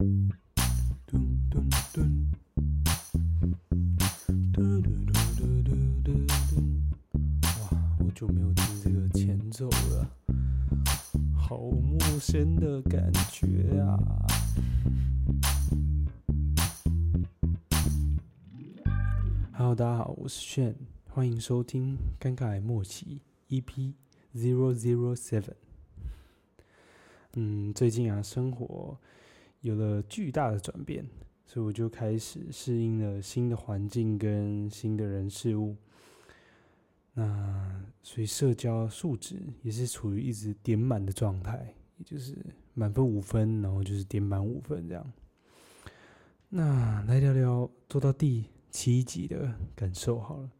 [0.00, 0.06] 哇，
[7.98, 10.10] 好久没有听这个前奏了，
[11.36, 13.98] 好陌生的感觉啊
[19.52, 20.74] ！Hello，大家好，我是炫，
[21.10, 23.20] 欢迎收听《尴尬默契》
[23.62, 23.92] EP
[24.34, 25.56] Zero Zero Seven。
[27.34, 28.98] 嗯，最近啊，生活
[29.60, 31.06] 有了巨大的转变，
[31.46, 35.76] 所以我就开始适应了新的环境跟新的人事物。
[37.12, 42.36] 那所以社交素质也是处于一直点满的状态，也就是
[42.74, 45.12] 满分五分，然后就是点满五分这样。
[46.48, 50.50] 那来聊聊做到第七集的感受好了。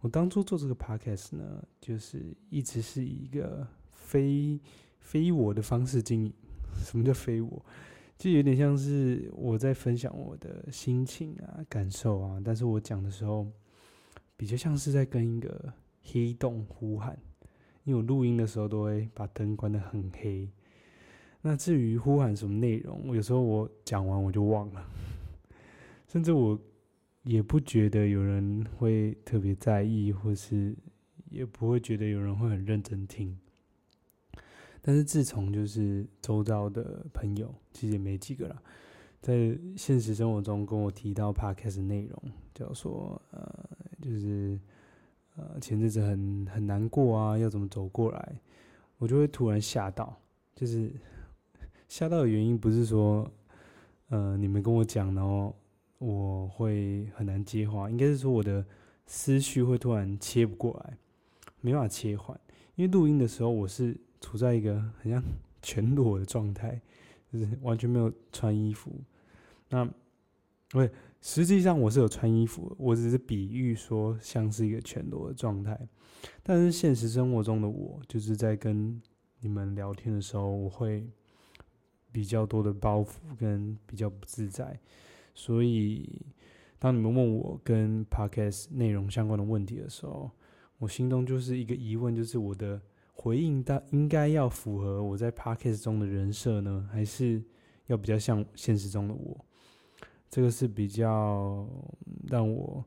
[0.00, 4.60] 我当初做这个 podcast 呢，就是一直是以一个非。
[5.00, 6.32] 非我的方式经营，
[6.84, 7.64] 什么叫非我？
[8.18, 13.46] 就有点像是我在分享我的心情啊、感受啊，但是我讲的时候，
[14.36, 17.16] 比较像是在跟一个黑洞呼喊，
[17.84, 20.50] 因为我录音的时候都会把灯关得很黑。
[21.40, 24.84] 那至于呼喊什么内容，有时候我讲完我就忘了，
[26.08, 26.60] 甚至我
[27.22, 30.76] 也不觉得有人会特别在意，或是
[31.30, 33.38] 也不会觉得有人会很认真听。
[34.88, 38.56] 但是自从就是周遭的朋友，其实也没几个啦，
[39.20, 42.22] 在现实生活中跟我提到 podcast 内容，
[42.54, 43.68] 叫说呃，
[44.00, 44.58] 就是
[45.36, 48.40] 呃前阵子很很难过啊，要怎么走过来，
[48.96, 50.18] 我就会突然吓到，
[50.54, 50.90] 就是
[51.86, 53.30] 吓到的原因不是说
[54.08, 55.54] 呃你们跟我讲，然后
[55.98, 58.64] 我会很难接话，应该是说我的
[59.04, 60.96] 思绪会突然切不过来，
[61.60, 62.40] 没办法切换，
[62.74, 63.94] 因为录音的时候我是。
[64.20, 65.22] 处在一个很像
[65.62, 66.80] 全裸的状态，
[67.32, 68.92] 就是完全没有穿衣服。
[69.68, 69.88] 那，
[70.70, 75.78] 对，实际上我是有穿衣服，我只是比喻说像是一个全裸的状态。
[76.42, 79.00] 但是现实生活中的我，就是在跟
[79.40, 81.08] 你们聊天的时候，我会
[82.12, 84.78] 比较多的包袱跟比较不自在。
[85.34, 86.24] 所以，
[86.78, 90.30] 当你们问我跟 Podcast 内容相关的问题的时候，
[90.78, 92.80] 我心中就是一个疑问，就是我的。
[93.20, 97.42] 回应到应该要符合我在 podcast 中的人设呢，还是
[97.86, 99.44] 要比较像现实中的我？
[100.30, 101.68] 这个是比较
[102.28, 102.84] 让我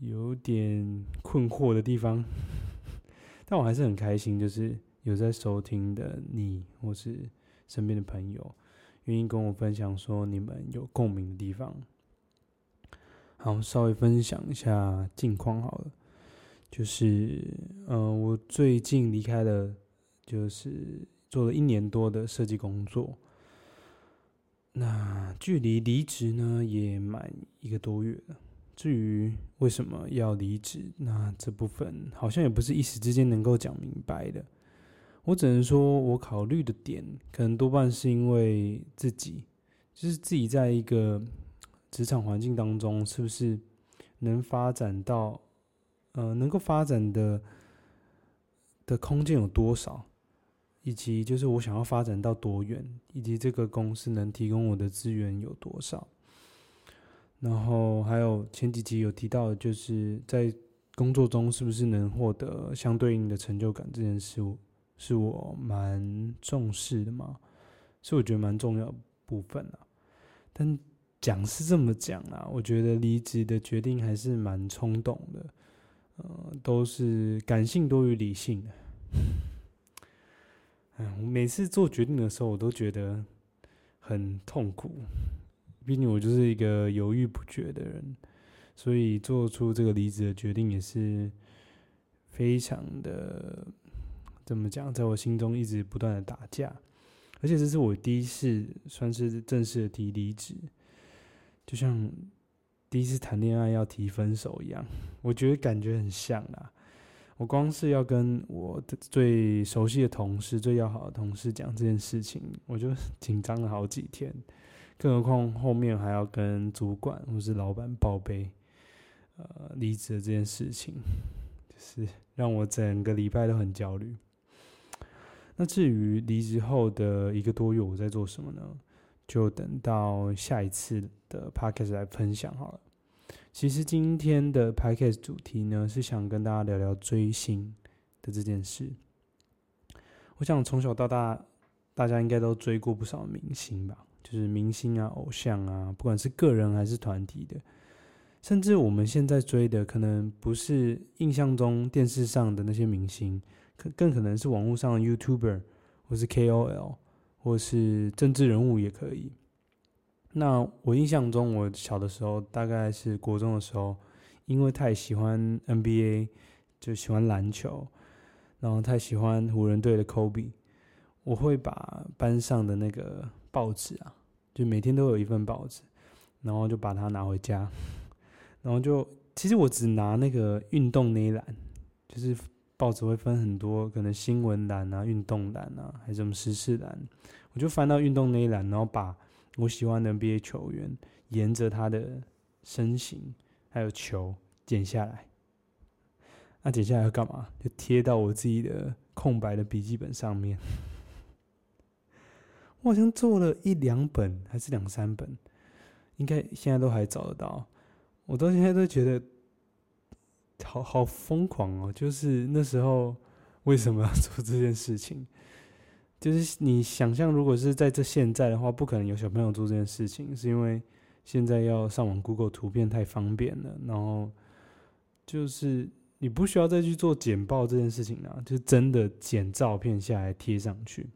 [0.00, 2.22] 有点困惑的地方。
[3.46, 7.30] 但我还是很开心，就是有在收听的你，或是
[7.68, 8.54] 身边的朋友，
[9.04, 11.80] 愿意跟我分享说你们有共鸣的地方。
[13.36, 15.92] 好，稍微分享一下近况好了。
[16.76, 17.40] 就是，
[17.86, 19.72] 嗯、呃，我最近离开了，
[20.26, 23.16] 就是做了一年多的设计工作。
[24.72, 28.36] 那距离离职呢，也满一个多月了。
[28.74, 34.44] 至于为什么要离职，那这部分好像也不是一时之间能够讲明白的。
[35.22, 39.44] 我只能说，我考虑的点，可能多半是因为自己，
[39.94, 41.22] 就是自己在一个
[41.92, 43.60] 职场环境当中，是不是
[44.18, 45.40] 能发展到。
[46.14, 47.40] 呃，能够发展的
[48.86, 50.04] 的空间有多少，
[50.82, 56.06] 以及就是我想要发展到多远，以及这个公司能提供我的资源有多少。
[57.40, 60.54] 然后还有前几集有提到，就是在
[60.94, 64.40] 工作中是不是能获得相对应的成就感，这件事
[64.96, 67.36] 是我蛮重视的嘛，
[68.02, 68.94] 是我觉得蛮重要
[69.26, 69.78] 部分啊。
[70.52, 70.78] 但
[71.20, 75.44] 讲是这么讲啊，我觉得离职的决定还是蛮冲动的。
[76.16, 78.70] 呃，都是感性多于理性的。
[80.98, 83.24] 哎，每次做决定的时候，我都觉得
[83.98, 84.92] 很痛苦。
[85.84, 88.16] 毕竟我就是一个犹豫不决的人，
[88.76, 91.30] 所以做出这个离职的决定也是
[92.28, 93.66] 非常的，
[94.44, 96.74] 怎么讲，在我心中一直不断的打架。
[97.40, 100.54] 而且这是我第一次算是正式的提离职，
[101.66, 102.10] 就像。
[102.94, 104.86] 第一次谈恋爱要提分手一样，
[105.20, 106.70] 我觉得感觉很像啦。
[107.36, 114.32] 我光是要跟我的最熟悉的同事、最要好的同事讲这件事情，我就紧张了好几天。
[114.96, 118.48] 更何况后面还要跟主管或是老板报备，
[119.38, 120.94] 呃，离职的这件事情，
[121.68, 122.06] 就是
[122.36, 124.14] 让我整个礼拜都很焦虑。
[125.56, 128.62] 那至于离职后的一个多月，我在做什么呢？
[129.26, 132.80] 就等到下一次的 podcast 来分享好了。
[133.52, 137.74] 其实今天的 podcast 主题呢，是想跟大家聊聊追星
[138.20, 138.90] 的这件事。
[140.38, 141.40] 我想从小到大，
[141.94, 147.60] 大家应该都追过不少明星吧，就是明星啊、偶像啊，不管是个人还是团体的，
[148.42, 153.40] 甚至我们现在追的，可能不是印象中电视上的那些明星，
[153.76, 155.60] 可更可能是网络上的 YouTuber，
[156.08, 156.96] 或是 KOL，
[157.44, 159.30] 或是政治人物也可以。
[160.32, 163.94] 那我印象中，我小的时候，大概是国中的时候，
[164.46, 166.28] 因为太喜欢 NBA，
[166.80, 167.86] 就喜欢篮球，
[168.60, 170.52] 然后太喜欢湖人队的 Kobe。
[171.22, 174.14] 我会把班上的那个报纸啊，
[174.54, 175.82] 就每天都有一份报纸，
[176.40, 177.70] 然后就把它拿回家，
[178.62, 179.06] 然后就
[179.36, 181.44] 其实我只拿那个运动那一栏，
[182.08, 182.34] 就是
[182.76, 186.98] 报纸会分很多，可能新闻栏啊、运动栏啊，还是什么时事栏，
[187.52, 189.14] 我就翻到运动那一栏，然后把
[189.56, 190.96] 我喜欢的 NBA 球员
[191.28, 192.20] 沿着他的
[192.64, 193.34] 身形
[193.70, 194.34] 还有球
[194.66, 195.26] 剪下来，
[196.62, 197.48] 那剪下来要干嘛？
[197.62, 200.58] 就贴到我自己的空白的笔记本上面。
[202.82, 205.36] 我好像做了一两本，还是两三本，
[206.16, 207.64] 应该现在都还找得到。
[208.26, 209.22] 我到现在都觉得
[210.64, 211.92] 好好疯狂哦！
[211.92, 213.14] 就是那时候
[213.64, 215.26] 为什么要 做这件事情？
[216.20, 220.80] 就是你想象，如果是在这现在的话，不可能有小朋友做这件事情，是因为
[221.24, 223.76] 现在要上网 Google 图片太方便了。
[223.86, 224.30] 然后
[225.26, 225.88] 就是
[226.18, 231.10] 你不需要再去做剪报这件事情了，就真的剪照片下来贴上去。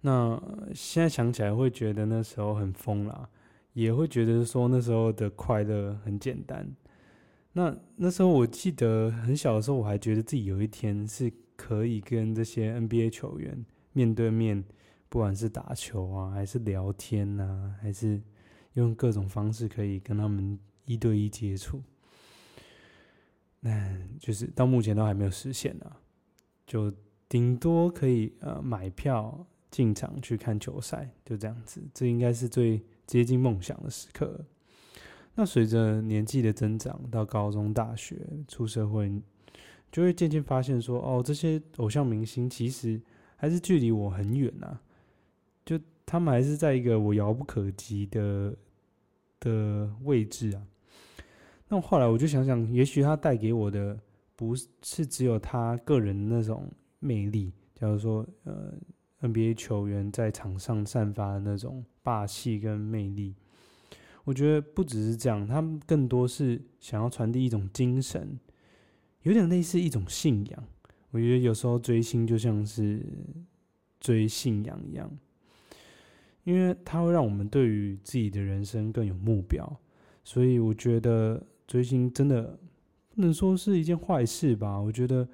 [0.00, 0.40] 那
[0.74, 3.28] 现在想起来会觉得那时候很疯啦，
[3.72, 6.68] 也会觉得说那时候的快乐很简单。
[7.52, 14.64] 那那时候我记得很小的时候，我还觉得自己有一天是可以跟这些 NBA 球员面对面，
[15.08, 18.20] 不管是打球啊，还是聊天啊，还是
[18.74, 21.82] 用各种方式可以跟他们一对一接触。
[23.60, 26.00] 那就是到目前都还没有实现啊，
[26.66, 26.92] 就
[27.28, 29.46] 顶多可以呃买票。
[29.72, 34.38] 进场去看球赛，就这样子，这应该是最接近梦想的时刻。
[35.34, 39.10] 那随着年纪的增长，到高中、大学、出社会，
[39.90, 43.00] 就会渐渐发现说，哦，这些偶像明星其实
[43.36, 44.78] 还是距离我很远呐，
[45.64, 48.54] 就他们还是在一个我遥不可及的
[49.40, 50.62] 的位置啊。
[51.68, 53.98] 那后来我就想想，也许他带给我的
[54.36, 58.72] 不是只有他个人那种魅力，假如说，呃。
[59.22, 63.36] NBA 球员在场上散发的那种霸气跟魅力，
[64.24, 68.38] 我觉得不只是这样，他们更多是想要传递一种精神，
[69.22, 70.64] 有点类似一种信仰。
[71.10, 73.04] 我觉得有时候追星就像是
[74.00, 75.10] 追信仰一样，
[76.44, 79.80] 因为它会让我们对于自己的人生更有目标。
[80.24, 82.58] 所以我觉得追星真的
[83.14, 84.80] 不能说是一件坏事吧？
[84.80, 85.28] 我觉得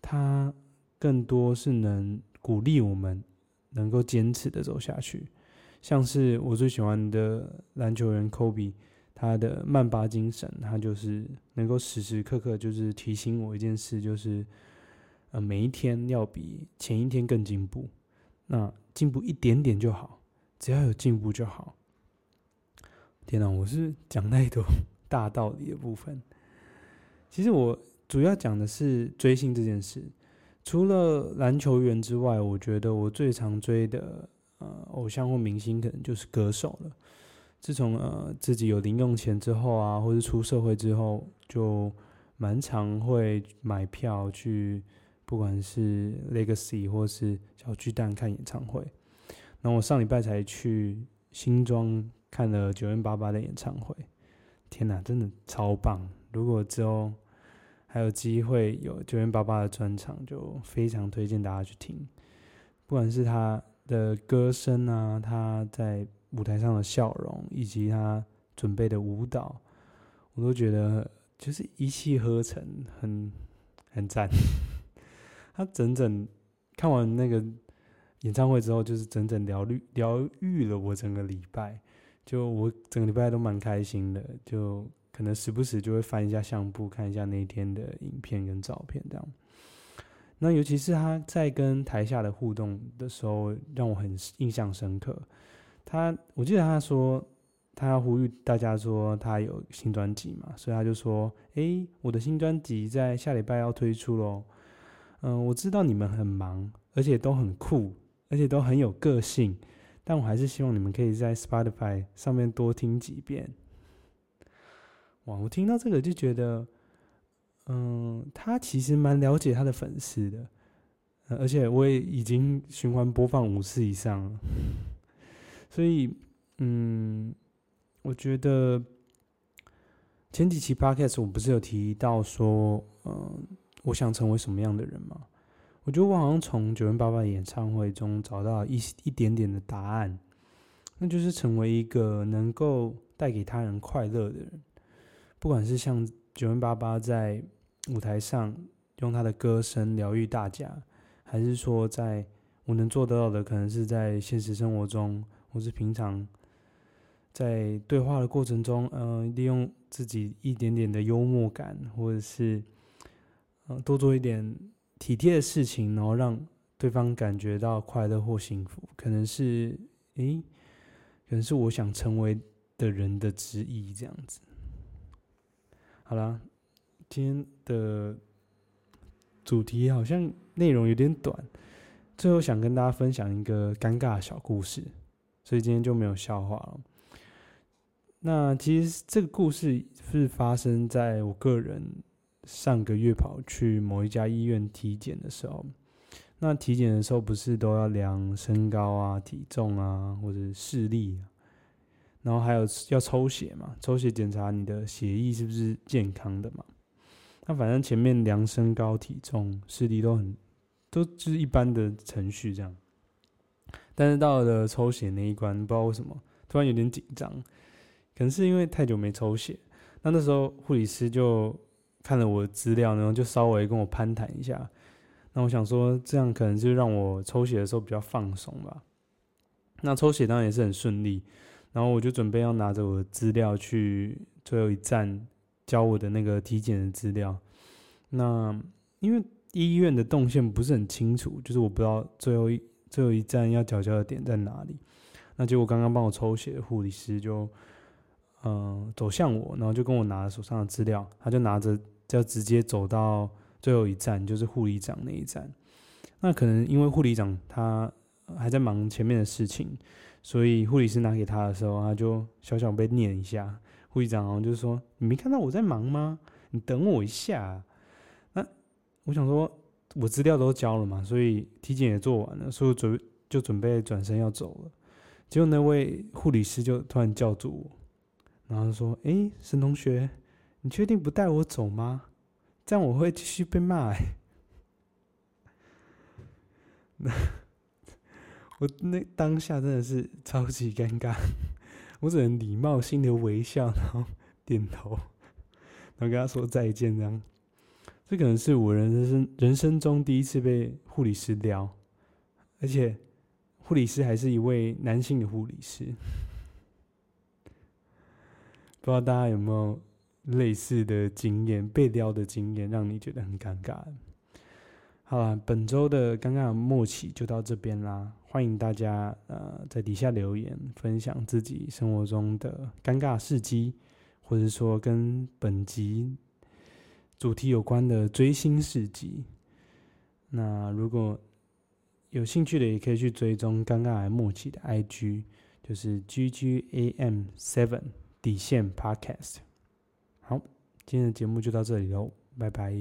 [0.00, 0.52] 它
[0.98, 2.20] 更多是能。
[2.44, 3.22] 鼓励我们
[3.70, 5.28] 能够坚持的走下去，
[5.82, 8.72] 像是我最喜欢的篮球员科比，
[9.14, 14.46] 他的曼巴精神，他就是能够时时刻刻就是提醒我一件事，就是
[15.32, 17.88] 呃每一天要比前一天更进步，
[18.46, 20.20] 那进步一点点就好，
[20.58, 21.76] 只要有进步就好。
[23.26, 24.64] 天哪，我是讲太多
[25.08, 26.22] 大道理的部分，
[27.28, 30.02] 其实我主要讲的是追星这件事。
[30.64, 34.28] 除了篮球员之外，我觉得我最常追的
[34.62, 36.90] 呃偶像或明星，可能就是歌手了。
[37.60, 41.92] 自从呃自己有零用钱之后啊，或是出社会之后，就
[42.36, 44.82] 蛮常会买票去，
[45.24, 48.84] 不管是 Legacy 或是小巨蛋看演唱会。
[49.60, 53.94] 那我上礼拜才去新庄看了九元八八的演唱会，
[54.68, 56.08] 天哪，真的超棒！
[56.32, 57.12] 如果之后
[57.86, 62.08] 还有机会有九元八八的专场，就非常推荐大家去听。
[62.86, 68.24] 不管是他的歌声啊，他在舞台上的笑容，以及他
[68.56, 69.60] 准备的舞蹈，
[70.32, 71.08] 我都觉得
[71.38, 72.64] 就是一气呵成，
[72.98, 73.30] 很
[73.90, 74.26] 很赞。
[75.54, 76.26] 他整整
[76.76, 77.44] 看完那个
[78.22, 81.78] 演唱会之后，就是整整疗愈疗愈了我整个礼拜，
[82.24, 84.90] 就我整个礼拜都蛮开心的，就。
[85.14, 89.28] 可能时不时就会翻一下相簿，看一下那一天的影片跟照片，这样。
[90.44, 95.16] 那尤其是他在跟台下的互动的时候，让我很印象深刻。
[95.84, 97.24] 他，我记得他说，
[97.76, 104.42] 他要呼吁大家说他有新专辑嘛，所以他就说：“诶，我的新专辑在下礼拜要推出喽。
[105.20, 107.94] 嗯，我知道你们很忙，而且都很酷，
[108.28, 109.56] 而且都很有个性，
[110.02, 113.48] 但我还是希望你们可以在 Spotify 上面多听几遍。”
[115.26, 115.36] 哇！
[115.36, 116.66] 我听到这个就觉得，
[117.66, 120.48] 嗯，他其实蛮了解他的粉丝的，
[121.38, 124.40] 而且我也已经循环播放五次以上了。
[125.70, 126.12] 所以，
[126.58, 127.34] 嗯，
[128.02, 128.82] 我觉得
[130.32, 133.46] 前几期 podcast 我不是有提到说，嗯，
[133.84, 135.20] 我想成为什么样的人吗？
[135.84, 140.18] 我觉得我好像从九零八八的演唱会中找到一一点点的答案，
[140.98, 144.62] 那就是成为一个能够带给他人快乐的人。
[145.38, 147.42] 不管是像九零八八在
[147.88, 148.54] 舞台上
[148.98, 150.82] 用他的歌声疗愈大家，
[151.22, 152.24] 还是说在
[152.64, 156.26] 我能做得到的，可能是在现实生活中，或是平常
[157.32, 162.62] 在对话的过程中，嗯、利用自己一点点的幽默感，或者是
[163.68, 164.56] 嗯、多做一点。
[164.98, 166.38] 体贴的事情，然后让
[166.78, 169.76] 对方感觉到快乐或幸福，可能是，
[170.14, 170.40] 诶，
[171.28, 172.38] 可能是我想成为
[172.78, 174.38] 的人的之一，这样子。
[176.02, 176.40] 好啦，
[177.08, 178.16] 今天的
[179.44, 181.36] 主题好像内容有点短，
[182.16, 184.82] 最后想跟大家分享一个尴尬的小故事，
[185.44, 186.80] 所以今天就没有笑话了。
[188.20, 191.82] 那其实这个故事是发生在我个人。
[192.44, 195.64] 上个月跑去某一家医院体检的时候，
[196.40, 201.30] 那体检的时候不是都要量身高啊、体重啊，或者视力啊，
[202.22, 203.76] 然后还有要抽血嘛？
[203.80, 206.64] 抽血检查你的血液是不是健康的嘛？
[207.46, 210.36] 那反正前面量身高、体重、视力都很，
[210.90, 212.74] 都就是一般的程序这样。
[213.94, 217.30] 但是到了抽血那一关，不知道为什么突然有点紧张，
[218.16, 219.58] 可能是因为太久没抽血。
[220.02, 221.54] 那那时候护理师就。
[222.04, 224.68] 看了我的资料，然后就稍微跟我攀谈一下。
[225.34, 228.82] 那我想说，这样可能就让我抽血的时候比较放松吧。
[229.82, 231.22] 那抽血当然也是很顺利。
[231.72, 235.26] 然后我就准备要拿着我的资料去最后一站
[235.66, 237.36] 交我的那个体检的资料。
[238.10, 238.58] 那
[239.00, 244.78] 因为医院的动线不是很清楚，就是我不知道最后一最后一站要缴交的点在哪里。
[245.36, 247.48] 那结果刚刚帮我抽血的护理师就
[248.44, 251.78] 嗯走向我，然后就跟我拿手上的资料，他就拿着。
[252.08, 253.30] 就直接走到
[253.62, 255.50] 最后一站，就是护理长那一站。
[256.20, 257.90] 那可能因为护理长他
[258.36, 259.78] 还在忙前面的事情，
[260.22, 263.58] 所以护理师拿给他的时候，他就小小被念一下。
[263.88, 266.18] 护理长好像就说：“你没看到我在忙吗？
[266.50, 267.62] 你等我一下。”
[268.32, 268.46] 那
[269.04, 269.50] 我想说，
[269.94, 272.98] 我资料都交了嘛，所以体检也做完了，所以准
[273.28, 274.70] 就准备转身要走了。
[275.28, 277.70] 结果那位护理师就突然叫住我，
[278.48, 280.08] 然后说：“诶，沈同学。”
[280.64, 282.04] 你确定不带我走吗？
[282.64, 284.14] 这样我会继续被骂欸。
[286.98, 287.10] 那
[288.62, 291.12] 我那当下真的是超级尴尬，
[291.98, 294.04] 我只能礼貌性的微笑，然后
[294.44, 294.90] 点头，
[295.96, 296.96] 然后跟他说再见。
[296.96, 297.20] 这样，
[298.06, 301.68] 这可能是我人生人生中第一次被护理师撩，
[302.60, 302.96] 而且
[303.58, 305.86] 护理师还是一位男性的护理师。
[308.80, 309.80] 不知道大家有没有？
[310.26, 313.82] 类似的经验，被撩的经验，让你觉得很尴尬。
[315.12, 318.10] 好了，本周的尴尬默契就到这边啦。
[318.22, 323.74] 欢迎大家呃在底下留言，分享自己生活中的尴尬事迹，
[324.22, 326.16] 或者说跟本集
[327.18, 329.26] 主题有关的追星事迹。
[330.30, 331.20] 那如果
[332.08, 335.24] 有兴趣的，也可以去追踪尴尬默契的 IG，
[335.62, 337.82] 就是 GGAM Seven
[338.22, 339.40] 底线 Podcast。
[340.20, 340.40] 好，
[340.86, 342.72] 今天的节目就到这里喽，拜拜。